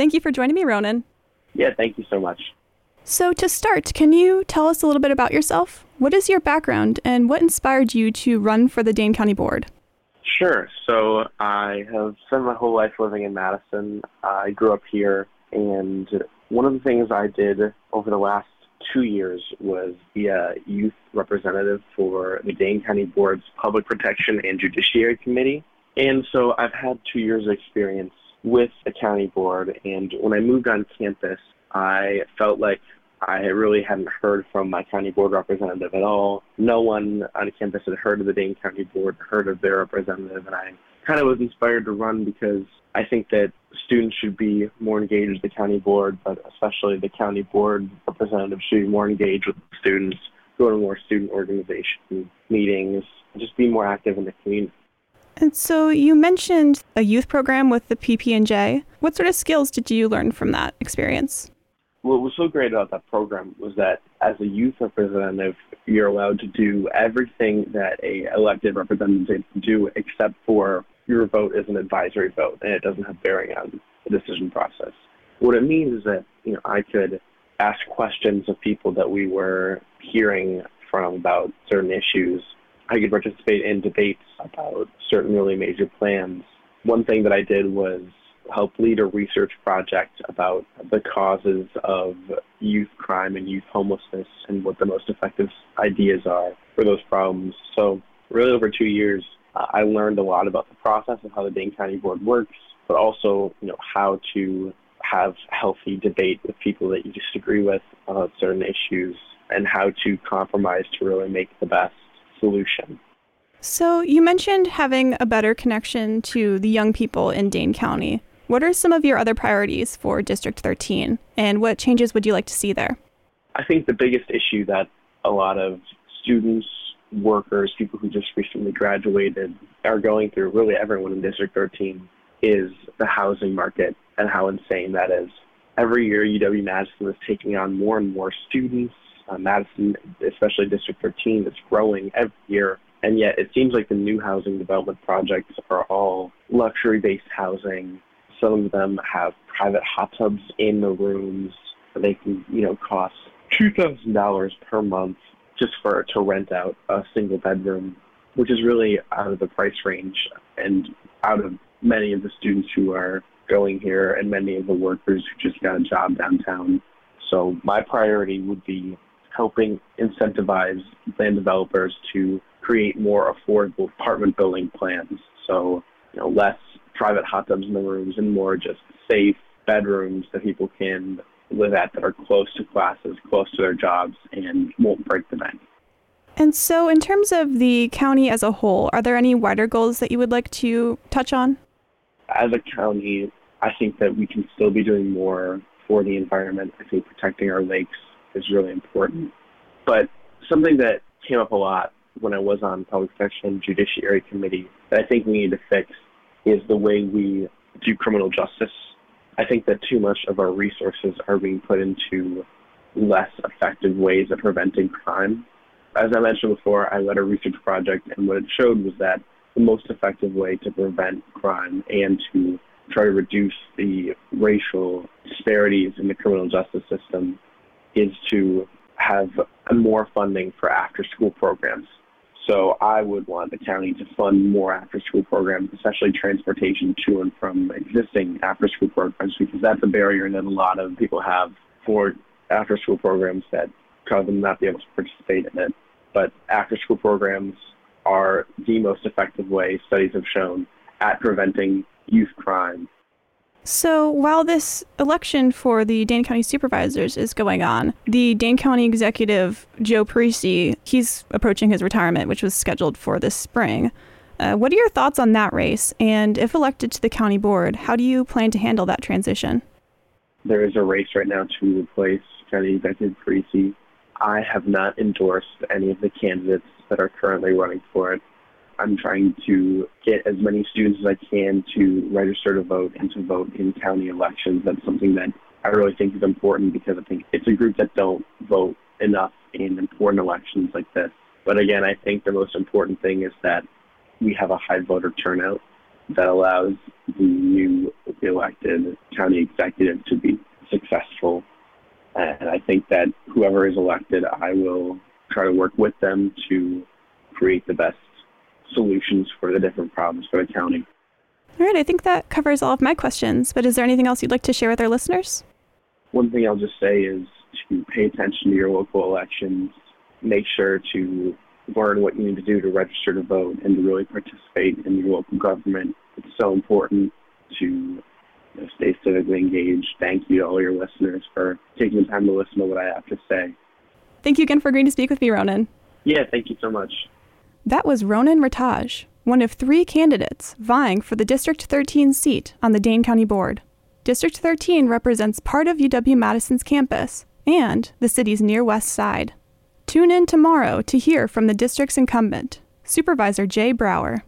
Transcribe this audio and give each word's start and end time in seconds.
Thank 0.00 0.14
you 0.14 0.20
for 0.20 0.32
joining 0.32 0.54
me, 0.54 0.64
Ronan. 0.64 1.04
Yeah, 1.52 1.74
thank 1.76 1.98
you 1.98 2.06
so 2.08 2.18
much. 2.18 2.40
So, 3.04 3.34
to 3.34 3.50
start, 3.50 3.92
can 3.92 4.14
you 4.14 4.44
tell 4.44 4.66
us 4.66 4.82
a 4.82 4.86
little 4.86 5.02
bit 5.02 5.10
about 5.10 5.30
yourself? 5.30 5.84
What 5.98 6.14
is 6.14 6.26
your 6.26 6.40
background 6.40 7.00
and 7.04 7.28
what 7.28 7.42
inspired 7.42 7.92
you 7.92 8.10
to 8.12 8.40
run 8.40 8.68
for 8.68 8.82
the 8.82 8.94
Dane 8.94 9.12
County 9.12 9.34
Board? 9.34 9.66
Sure. 10.38 10.70
So, 10.86 11.24
I 11.38 11.84
have 11.92 12.16
spent 12.26 12.44
my 12.44 12.54
whole 12.54 12.74
life 12.74 12.92
living 12.98 13.24
in 13.24 13.34
Madison. 13.34 14.00
I 14.22 14.52
grew 14.52 14.72
up 14.72 14.80
here, 14.90 15.26
and 15.52 16.08
one 16.48 16.64
of 16.64 16.72
the 16.72 16.80
things 16.80 17.10
I 17.10 17.26
did 17.26 17.60
over 17.92 18.08
the 18.08 18.16
last 18.16 18.48
two 18.94 19.02
years 19.02 19.42
was 19.60 19.92
be 20.14 20.28
a 20.28 20.54
youth 20.64 20.94
representative 21.12 21.82
for 21.94 22.40
the 22.42 22.54
Dane 22.54 22.82
County 22.82 23.04
Board's 23.04 23.44
Public 23.60 23.84
Protection 23.84 24.40
and 24.44 24.58
Judiciary 24.58 25.18
Committee. 25.18 25.62
And 25.98 26.26
so 26.32 26.54
I've 26.56 26.72
had 26.72 26.98
two 27.12 27.18
years 27.18 27.44
of 27.46 27.52
experience 27.52 28.14
with 28.42 28.70
the 28.84 28.92
county 28.92 29.26
board. 29.28 29.78
And 29.84 30.14
when 30.20 30.32
I 30.32 30.40
moved 30.40 30.68
on 30.68 30.86
campus, 30.98 31.38
I 31.72 32.20
felt 32.38 32.58
like 32.58 32.80
I 33.20 33.38
really 33.46 33.82
hadn't 33.82 34.08
heard 34.08 34.46
from 34.50 34.70
my 34.70 34.82
county 34.82 35.10
board 35.10 35.32
representative 35.32 35.94
at 35.94 36.02
all. 36.02 36.42
No 36.56 36.80
one 36.80 37.24
on 37.34 37.52
campus 37.58 37.82
had 37.84 37.94
heard 37.96 38.20
of 38.20 38.26
the 38.26 38.32
Dane 38.32 38.56
County 38.62 38.84
Board, 38.84 39.16
heard 39.18 39.46
of 39.46 39.60
their 39.60 39.78
representative, 39.78 40.46
and 40.46 40.54
I 40.54 40.72
kind 41.06 41.20
of 41.20 41.26
was 41.26 41.40
inspired 41.40 41.84
to 41.84 41.92
run 41.92 42.24
because 42.24 42.64
I 42.94 43.04
think 43.04 43.28
that 43.30 43.52
students 43.86 44.16
should 44.16 44.36
be 44.36 44.70
more 44.80 45.00
engaged 45.00 45.32
with 45.32 45.42
the 45.42 45.48
county 45.50 45.78
board, 45.78 46.18
but 46.24 46.42
especially 46.48 46.98
the 46.98 47.10
county 47.10 47.42
board 47.42 47.90
representatives 48.06 48.62
should 48.68 48.82
be 48.82 48.88
more 48.88 49.08
engaged 49.08 49.46
with 49.46 49.56
students, 49.80 50.16
go 50.58 50.70
to 50.70 50.76
more 50.76 50.98
student 51.06 51.30
organization 51.30 52.30
meetings, 52.48 53.04
just 53.38 53.56
be 53.56 53.68
more 53.68 53.86
active 53.86 54.18
in 54.18 54.24
the 54.24 54.32
community. 54.42 54.72
And 55.40 55.56
so 55.56 55.88
you 55.88 56.14
mentioned 56.14 56.82
a 56.96 57.00
youth 57.00 57.26
program 57.26 57.70
with 57.70 57.88
the 57.88 57.96
PP&J. 57.96 58.84
What 59.00 59.16
sort 59.16 59.26
of 59.26 59.34
skills 59.34 59.70
did 59.70 59.90
you 59.90 60.06
learn 60.06 60.32
from 60.32 60.52
that 60.52 60.74
experience? 60.80 61.50
Well, 62.02 62.18
what 62.18 62.24
was 62.24 62.32
so 62.36 62.46
great 62.46 62.72
about 62.72 62.90
that 62.90 63.06
program 63.06 63.54
was 63.58 63.72
that 63.76 64.02
as 64.20 64.36
a 64.40 64.46
youth 64.46 64.74
representative, 64.80 65.56
you're 65.86 66.08
allowed 66.08 66.40
to 66.40 66.46
do 66.46 66.90
everything 66.94 67.64
that 67.72 67.98
a 68.02 68.26
elected 68.36 68.76
representative 68.76 69.42
can 69.52 69.60
do 69.62 69.90
except 69.96 70.34
for 70.44 70.84
your 71.06 71.26
vote 71.26 71.56
is 71.56 71.64
an 71.68 71.76
advisory 71.78 72.28
vote 72.36 72.58
and 72.60 72.72
it 72.72 72.82
doesn't 72.82 73.04
have 73.04 73.22
bearing 73.22 73.56
on 73.56 73.80
the 74.04 74.18
decision 74.18 74.50
process. 74.50 74.92
What 75.38 75.56
it 75.56 75.62
means 75.62 75.94
is 75.94 76.04
that, 76.04 76.24
you 76.44 76.52
know, 76.52 76.60
I 76.66 76.82
could 76.82 77.18
ask 77.58 77.78
questions 77.88 78.46
of 78.48 78.60
people 78.60 78.92
that 78.92 79.10
we 79.10 79.26
were 79.26 79.80
hearing 80.12 80.62
from 80.90 81.14
about 81.14 81.50
certain 81.70 81.90
issues 81.90 82.42
I 82.90 82.98
could 82.98 83.10
participate 83.10 83.64
in 83.64 83.80
debates 83.80 84.22
about 84.40 84.88
certain 85.08 85.32
really 85.32 85.54
major 85.54 85.88
plans. 85.98 86.42
One 86.82 87.04
thing 87.04 87.22
that 87.22 87.32
I 87.32 87.42
did 87.42 87.72
was 87.72 88.02
help 88.52 88.72
lead 88.78 88.98
a 88.98 89.04
research 89.04 89.52
project 89.62 90.20
about 90.28 90.66
the 90.90 91.00
causes 91.00 91.68
of 91.84 92.16
youth 92.58 92.88
crime 92.98 93.36
and 93.36 93.48
youth 93.48 93.62
homelessness 93.72 94.26
and 94.48 94.64
what 94.64 94.78
the 94.80 94.86
most 94.86 95.08
effective 95.08 95.48
ideas 95.78 96.22
are 96.26 96.52
for 96.74 96.84
those 96.84 97.00
problems. 97.08 97.54
So, 97.78 98.02
really, 98.28 98.50
over 98.50 98.68
two 98.70 98.86
years, 98.86 99.24
uh, 99.54 99.66
I 99.72 99.82
learned 99.82 100.18
a 100.18 100.24
lot 100.24 100.48
about 100.48 100.68
the 100.68 100.74
process 100.76 101.18
of 101.22 101.30
how 101.32 101.44
the 101.44 101.50
Dane 101.50 101.72
County 101.76 101.96
Board 101.96 102.24
works, 102.24 102.56
but 102.88 102.96
also, 102.96 103.54
you 103.60 103.68
know, 103.68 103.76
how 103.94 104.20
to 104.34 104.72
have 105.00 105.34
healthy 105.48 105.96
debate 105.96 106.40
with 106.44 106.58
people 106.58 106.88
that 106.88 107.06
you 107.06 107.12
disagree 107.12 107.62
with 107.62 107.82
about 108.08 108.32
certain 108.40 108.62
issues 108.62 109.16
and 109.50 109.66
how 109.66 109.90
to 110.04 110.16
compromise 110.28 110.84
to 110.98 111.04
really 111.04 111.28
make 111.28 111.48
the 111.60 111.66
best 111.66 111.94
solution. 112.40 112.98
So, 113.62 114.00
you 114.00 114.22
mentioned 114.22 114.68
having 114.68 115.16
a 115.20 115.26
better 115.26 115.54
connection 115.54 116.22
to 116.22 116.58
the 116.58 116.68
young 116.68 116.94
people 116.94 117.30
in 117.30 117.50
Dane 117.50 117.74
County. 117.74 118.22
What 118.46 118.64
are 118.64 118.72
some 118.72 118.90
of 118.90 119.04
your 119.04 119.18
other 119.18 119.34
priorities 119.34 119.96
for 119.96 120.22
District 120.22 120.58
13, 120.58 121.18
and 121.36 121.60
what 121.60 121.78
changes 121.78 122.14
would 122.14 122.24
you 122.24 122.32
like 122.32 122.46
to 122.46 122.54
see 122.54 122.72
there? 122.72 122.98
I 123.54 123.64
think 123.64 123.86
the 123.86 123.92
biggest 123.92 124.30
issue 124.30 124.64
that 124.64 124.88
a 125.24 125.30
lot 125.30 125.58
of 125.58 125.80
students, 126.22 126.66
workers, 127.12 127.72
people 127.76 127.98
who 127.98 128.08
just 128.08 128.28
recently 128.34 128.72
graduated 128.72 129.54
are 129.84 129.98
going 129.98 130.30
through, 130.30 130.50
really 130.50 130.74
everyone 130.74 131.12
in 131.12 131.20
District 131.20 131.54
13, 131.54 132.08
is 132.42 132.70
the 132.98 133.06
housing 133.06 133.54
market 133.54 133.94
and 134.16 134.28
how 134.28 134.48
insane 134.48 134.92
that 134.92 135.10
is. 135.10 135.28
Every 135.76 136.06
year, 136.06 136.24
UW 136.24 136.64
Madison 136.64 137.08
is 137.08 137.16
taking 137.26 137.56
on 137.56 137.78
more 137.78 137.98
and 137.98 138.12
more 138.12 138.32
students 138.48 138.94
uh, 139.30 139.38
Madison, 139.38 139.96
especially 140.26 140.66
District 140.66 141.00
13, 141.02 141.46
is 141.46 141.54
growing 141.68 142.10
every 142.14 142.32
year. 142.48 142.78
And 143.02 143.18
yet 143.18 143.38
it 143.38 143.50
seems 143.54 143.72
like 143.72 143.88
the 143.88 143.94
new 143.94 144.20
housing 144.20 144.58
development 144.58 144.98
projects 145.04 145.54
are 145.70 145.84
all 145.84 146.32
luxury-based 146.50 147.22
housing. 147.34 148.00
Some 148.40 148.66
of 148.66 148.72
them 148.72 149.00
have 149.12 149.32
private 149.56 149.82
hot 149.84 150.10
tubs 150.18 150.40
in 150.58 150.80
the 150.80 150.90
rooms. 150.90 151.52
They 151.94 152.14
can, 152.14 152.44
you 152.50 152.62
know, 152.62 152.76
cost 152.86 153.14
$2,000 153.60 154.50
per 154.70 154.82
month 154.82 155.16
just 155.58 155.72
for 155.82 156.04
to 156.14 156.20
rent 156.20 156.52
out 156.52 156.76
a 156.88 157.02
single 157.14 157.38
bedroom, 157.38 157.96
which 158.34 158.50
is 158.50 158.58
really 158.64 158.98
out 159.12 159.32
of 159.32 159.38
the 159.38 159.46
price 159.46 159.74
range 159.84 160.16
and 160.56 160.88
out 161.24 161.44
of 161.44 161.52
many 161.82 162.12
of 162.12 162.22
the 162.22 162.30
students 162.38 162.68
who 162.74 162.92
are 162.92 163.22
going 163.48 163.80
here 163.80 164.12
and 164.12 164.30
many 164.30 164.56
of 164.56 164.66
the 164.66 164.72
workers 164.72 165.22
who 165.24 165.50
just 165.50 165.60
got 165.62 165.76
a 165.76 165.80
job 165.80 166.16
downtown. 166.16 166.80
So 167.30 167.56
my 167.64 167.80
priority 167.82 168.40
would 168.40 168.64
be 168.64 168.96
helping 169.34 169.80
incentivize 169.98 170.82
land 171.18 171.36
developers 171.36 171.94
to 172.12 172.40
create 172.60 172.98
more 172.98 173.34
affordable 173.34 173.90
apartment 173.98 174.36
building 174.36 174.70
plans. 174.76 175.18
So, 175.46 175.82
you 176.12 176.20
know, 176.20 176.28
less 176.28 176.56
private 176.94 177.24
hot 177.24 177.48
tubs 177.48 177.64
in 177.66 177.72
the 177.72 177.80
rooms 177.80 178.14
and 178.18 178.30
more 178.30 178.56
just 178.56 178.80
safe 179.10 179.36
bedrooms 179.66 180.26
that 180.32 180.42
people 180.42 180.70
can 180.78 181.20
live 181.50 181.74
at 181.74 181.92
that 181.94 182.04
are 182.04 182.12
close 182.12 182.52
to 182.54 182.64
classes, 182.64 183.16
close 183.28 183.50
to 183.52 183.62
their 183.62 183.74
jobs, 183.74 184.14
and 184.32 184.72
won't 184.78 185.04
break 185.06 185.28
the 185.30 185.36
bank. 185.36 185.60
And 186.36 186.54
so, 186.54 186.88
in 186.88 187.00
terms 187.00 187.32
of 187.32 187.58
the 187.58 187.88
county 187.92 188.30
as 188.30 188.42
a 188.42 188.52
whole, 188.52 188.88
are 188.92 189.02
there 189.02 189.16
any 189.16 189.34
wider 189.34 189.66
goals 189.66 189.98
that 189.98 190.10
you 190.10 190.18
would 190.18 190.30
like 190.30 190.50
to 190.52 190.98
touch 191.10 191.32
on? 191.32 191.56
As 192.28 192.52
a 192.52 192.60
county, 192.76 193.32
I 193.62 193.70
think 193.78 193.98
that 193.98 194.16
we 194.16 194.26
can 194.26 194.48
still 194.54 194.70
be 194.70 194.84
doing 194.84 195.10
more 195.10 195.60
for 195.86 196.04
the 196.04 196.16
environment. 196.16 196.72
I 196.78 196.88
think 196.88 197.04
protecting 197.06 197.50
our 197.50 197.62
lakes 197.62 197.96
is 198.34 198.44
really 198.52 198.72
important. 198.72 199.32
But 199.86 200.08
something 200.48 200.76
that 200.78 201.02
came 201.28 201.38
up 201.38 201.52
a 201.52 201.56
lot 201.56 201.92
when 202.20 202.34
I 202.34 202.38
was 202.38 202.58
on 202.62 202.84
Public 202.84 203.10
Protection 203.16 203.60
Judiciary 203.64 204.22
Committee 204.28 204.68
that 204.90 205.00
I 205.00 205.06
think 205.06 205.26
we 205.26 205.32
need 205.32 205.50
to 205.52 205.60
fix 205.68 205.90
is 206.44 206.60
the 206.68 206.76
way 206.76 207.04
we 207.04 207.48
do 207.84 207.94
criminal 207.96 208.28
justice. 208.28 208.74
I 209.38 209.44
think 209.44 209.66
that 209.66 209.78
too 209.88 210.00
much 210.00 210.18
of 210.28 210.38
our 210.38 210.52
resources 210.52 211.14
are 211.28 211.38
being 211.38 211.60
put 211.60 211.80
into 211.80 212.44
less 212.96 213.30
effective 213.44 213.96
ways 213.96 214.30
of 214.30 214.38
preventing 214.40 214.88
crime. 214.88 215.46
As 215.96 216.10
I 216.14 216.20
mentioned 216.20 216.56
before, 216.56 216.92
I 216.92 216.98
led 216.98 217.16
a 217.16 217.22
research 217.22 217.54
project, 217.64 218.08
and 218.16 218.28
what 218.28 218.38
it 218.38 218.44
showed 218.60 218.84
was 218.84 218.92
that 218.98 219.20
the 219.54 219.60
most 219.60 219.86
effective 219.88 220.34
way 220.34 220.56
to 220.56 220.70
prevent 220.70 221.22
crime 221.34 221.84
and 221.88 222.20
to 222.32 222.58
try 222.90 223.04
to 223.04 223.10
reduce 223.10 223.54
the 223.76 224.14
racial 224.32 225.06
disparities 225.28 225.92
in 225.98 226.08
the 226.08 226.14
criminal 226.14 226.48
justice 226.48 226.82
system 226.88 227.38
is 227.94 228.12
to 228.30 228.68
have 228.96 229.30
more 229.72 230.08
funding 230.14 230.52
for 230.58 230.70
after 230.70 231.04
school 231.04 231.30
programs. 231.30 231.86
So 232.46 232.76
I 232.80 233.02
would 233.02 233.26
want 233.26 233.50
the 233.50 233.58
county 233.58 233.92
to 233.94 234.04
fund 234.16 234.50
more 234.50 234.72
after 234.72 235.00
school 235.00 235.22
programs, 235.22 235.70
especially 235.74 236.12
transportation 236.12 236.94
to 237.06 237.20
and 237.20 237.32
from 237.38 237.70
existing 237.70 238.40
after 238.42 238.68
school 238.68 238.88
programs, 238.88 239.36
because 239.38 239.60
that's 239.60 239.80
a 239.82 239.86
barrier 239.86 240.28
that 240.30 240.44
a 240.44 240.48
lot 240.48 240.78
of 240.78 240.96
people 240.96 241.20
have 241.20 241.52
for 241.86 242.14
after 242.50 242.76
school 242.78 242.98
programs 242.98 243.44
that 243.52 243.70
cause 244.08 244.26
them 244.26 244.40
not 244.40 244.58
be 244.58 244.66
able 244.66 244.80
to 244.80 244.86
participate 244.96 245.46
in 245.52 245.58
it. 245.58 245.72
But 246.12 246.32
after 246.48 246.76
school 246.76 246.96
programs 246.96 247.54
are 248.04 248.46
the 248.66 248.80
most 248.80 249.06
effective 249.06 249.48
way, 249.48 249.80
studies 249.86 250.12
have 250.14 250.24
shown, 250.34 250.66
at 251.00 251.20
preventing 251.20 251.84
youth 252.06 252.30
crime 252.36 252.88
so 253.64 254.10
while 254.10 254.44
this 254.44 254.84
election 254.98 255.52
for 255.52 255.84
the 255.84 256.04
Dane 256.04 256.24
County 256.24 256.42
supervisors 256.42 257.16
is 257.16 257.34
going 257.34 257.62
on, 257.62 257.94
the 258.06 258.34
Dane 258.34 258.56
County 258.56 258.84
executive, 258.84 259.66
Joe 259.82 260.04
Parisi, 260.04 260.76
he's 260.84 261.24
approaching 261.30 261.70
his 261.70 261.82
retirement, 261.82 262.28
which 262.28 262.42
was 262.42 262.54
scheduled 262.54 262.96
for 262.96 263.18
this 263.18 263.34
spring. 263.34 263.92
Uh, 264.38 264.54
what 264.54 264.72
are 264.72 264.76
your 264.76 264.88
thoughts 264.88 265.18
on 265.18 265.32
that 265.32 265.52
race? 265.52 265.92
And 266.00 266.38
if 266.38 266.54
elected 266.54 266.90
to 266.92 267.02
the 267.02 267.10
county 267.10 267.36
board, 267.36 267.76
how 267.76 267.94
do 267.94 268.02
you 268.02 268.24
plan 268.24 268.50
to 268.52 268.58
handle 268.58 268.86
that 268.86 269.02
transition? 269.02 269.60
There 270.44 270.64
is 270.64 270.76
a 270.76 270.82
race 270.82 271.08
right 271.14 271.26
now 271.26 271.46
to 271.60 271.80
replace 271.80 272.22
County 272.50 272.76
Executive 272.76 273.14
Parisi. 273.24 273.74
I 274.18 274.40
have 274.40 274.66
not 274.66 274.98
endorsed 274.98 275.46
any 275.74 275.90
of 275.90 276.00
the 276.00 276.08
candidates 276.08 276.64
that 276.88 277.00
are 277.00 277.10
currently 277.20 277.52
running 277.52 277.82
for 277.92 278.14
it. 278.14 278.22
I'm 278.80 278.96
trying 278.96 279.34
to 279.46 279.88
get 280.04 280.26
as 280.26 280.34
many 280.38 280.66
students 280.72 281.00
as 281.00 281.06
I 281.06 281.24
can 281.26 281.64
to 281.76 282.08
register 282.12 282.54
to 282.54 282.62
vote 282.62 282.92
and 282.98 283.10
to 283.12 283.22
vote 283.22 283.54
in 283.56 283.72
county 283.74 284.08
elections. 284.08 284.62
That's 284.64 284.84
something 284.84 285.14
that 285.16 285.28
I 285.64 285.68
really 285.68 285.94
think 285.94 286.16
is 286.16 286.22
important 286.22 286.72
because 286.72 286.96
I 286.98 287.02
think 287.08 287.24
it's 287.32 287.46
a 287.46 287.52
group 287.52 287.76
that 287.76 287.94
don't 287.94 288.24
vote 288.48 288.76
enough 289.00 289.32
in 289.54 289.78
important 289.78 290.20
elections 290.20 290.70
like 290.74 290.92
this. 290.94 291.10
But 291.44 291.58
again, 291.58 291.84
I 291.84 291.94
think 292.04 292.24
the 292.24 292.32
most 292.32 292.54
important 292.54 293.00
thing 293.02 293.22
is 293.22 293.32
that 293.42 293.62
we 294.20 294.36
have 294.38 294.50
a 294.50 294.58
high 294.58 294.80
voter 294.80 295.10
turnout. 295.10 295.60
that 296.16 296.26
allows 296.26 296.74
the 297.06 297.22
new 297.22 297.92
elected 298.22 298.96
county 299.16 299.38
executive 299.38 300.04
to 300.06 300.16
be 300.16 300.38
successful. 300.70 301.42
And 302.14 302.48
I 302.48 302.58
think 302.58 302.88
that 302.88 303.08
whoever 303.32 303.66
is 303.66 303.76
elected, 303.76 304.24
I 304.24 304.52
will 304.52 304.98
try 305.30 305.44
to 305.44 305.52
work 305.52 305.72
with 305.76 305.94
them 306.00 306.34
to 306.48 306.82
create 307.34 307.66
the 307.66 307.74
best 307.74 307.96
solutions 308.80 309.28
for 309.38 309.52
the 309.52 309.58
different 309.58 309.92
problems 309.92 310.26
for 310.30 310.44
the 310.44 310.52
county. 310.52 310.86
All 311.58 311.66
right, 311.66 311.76
I 311.76 311.82
think 311.82 312.02
that 312.02 312.28
covers 312.30 312.62
all 312.62 312.72
of 312.72 312.80
my 312.80 312.94
questions, 312.94 313.52
but 313.52 313.66
is 313.66 313.76
there 313.76 313.84
anything 313.84 314.06
else 314.06 314.22
you'd 314.22 314.30
like 314.30 314.42
to 314.42 314.52
share 314.52 314.70
with 314.70 314.80
our 314.80 314.88
listeners? 314.88 315.44
One 316.12 316.30
thing 316.30 316.46
I'll 316.46 316.56
just 316.56 316.80
say 316.80 317.02
is 317.02 317.26
to 317.68 317.84
pay 317.94 318.06
attention 318.06 318.50
to 318.50 318.54
your 318.54 318.70
local 318.70 319.04
elections, 319.04 319.70
make 320.22 320.44
sure 320.56 320.80
to 320.94 321.36
learn 321.76 322.00
what 322.00 322.16
you 322.16 322.26
need 322.26 322.36
to 322.36 322.42
do 322.42 322.60
to 322.60 322.70
register 322.70 323.12
to 323.12 323.22
vote 323.22 323.58
and 323.62 323.76
to 323.76 323.82
really 323.82 324.04
participate 324.04 324.78
in 324.86 324.96
your 324.96 325.08
local 325.08 325.38
government. 325.38 325.94
It's 326.16 326.26
so 326.40 326.52
important 326.52 327.12
to 327.58 327.66
you 327.66 328.02
know, 328.56 328.66
stay 328.76 328.96
civically 329.04 329.38
engaged. 329.38 329.88
Thank 330.00 330.24
you 330.28 330.38
to 330.38 330.46
all 330.46 330.60
your 330.60 330.72
listeners 330.72 331.22
for 331.34 331.58
taking 331.78 331.98
the 331.98 332.08
time 332.08 332.24
to 332.26 332.32
listen 332.32 332.58
to 332.58 332.64
what 332.64 332.78
I 332.78 332.86
have 332.86 333.06
to 333.06 333.16
say. 333.28 333.54
Thank 334.22 334.38
you 334.38 334.44
again 334.44 334.60
for 334.60 334.68
agreeing 334.68 334.86
to 334.86 334.92
speak 334.92 335.10
with 335.10 335.20
me, 335.20 335.30
Ronan. 335.30 335.68
Yeah, 336.04 336.22
thank 336.30 336.48
you 336.48 336.56
so 336.60 336.70
much. 336.70 336.92
That 337.66 337.86
was 337.86 338.04
Ronan 338.04 338.40
Rataj, 338.40 339.04
one 339.24 339.42
of 339.42 339.52
three 339.52 339.84
candidates 339.84 340.54
vying 340.58 341.00
for 341.00 341.16
the 341.16 341.24
District 341.24 341.64
13 341.64 342.12
seat 342.12 342.54
on 342.62 342.72
the 342.72 342.80
Dane 342.80 343.02
County 343.02 343.24
Board. 343.24 343.60
District 344.02 344.38
13 344.38 344.88
represents 344.88 345.40
part 345.40 345.68
of 345.68 345.76
UW 345.76 346.16
Madison's 346.16 346.62
campus 346.62 347.26
and 347.46 347.92
the 348.00 348.08
city's 348.08 348.40
near 348.40 348.64
west 348.64 348.88
side. 348.88 349.34
Tune 349.86 350.10
in 350.10 350.24
tomorrow 350.24 350.80
to 350.82 350.98
hear 350.98 351.28
from 351.28 351.48
the 351.48 351.54
district's 351.54 351.98
incumbent, 351.98 352.60
Supervisor 352.84 353.46
Jay 353.46 353.72
Brower. 353.72 354.24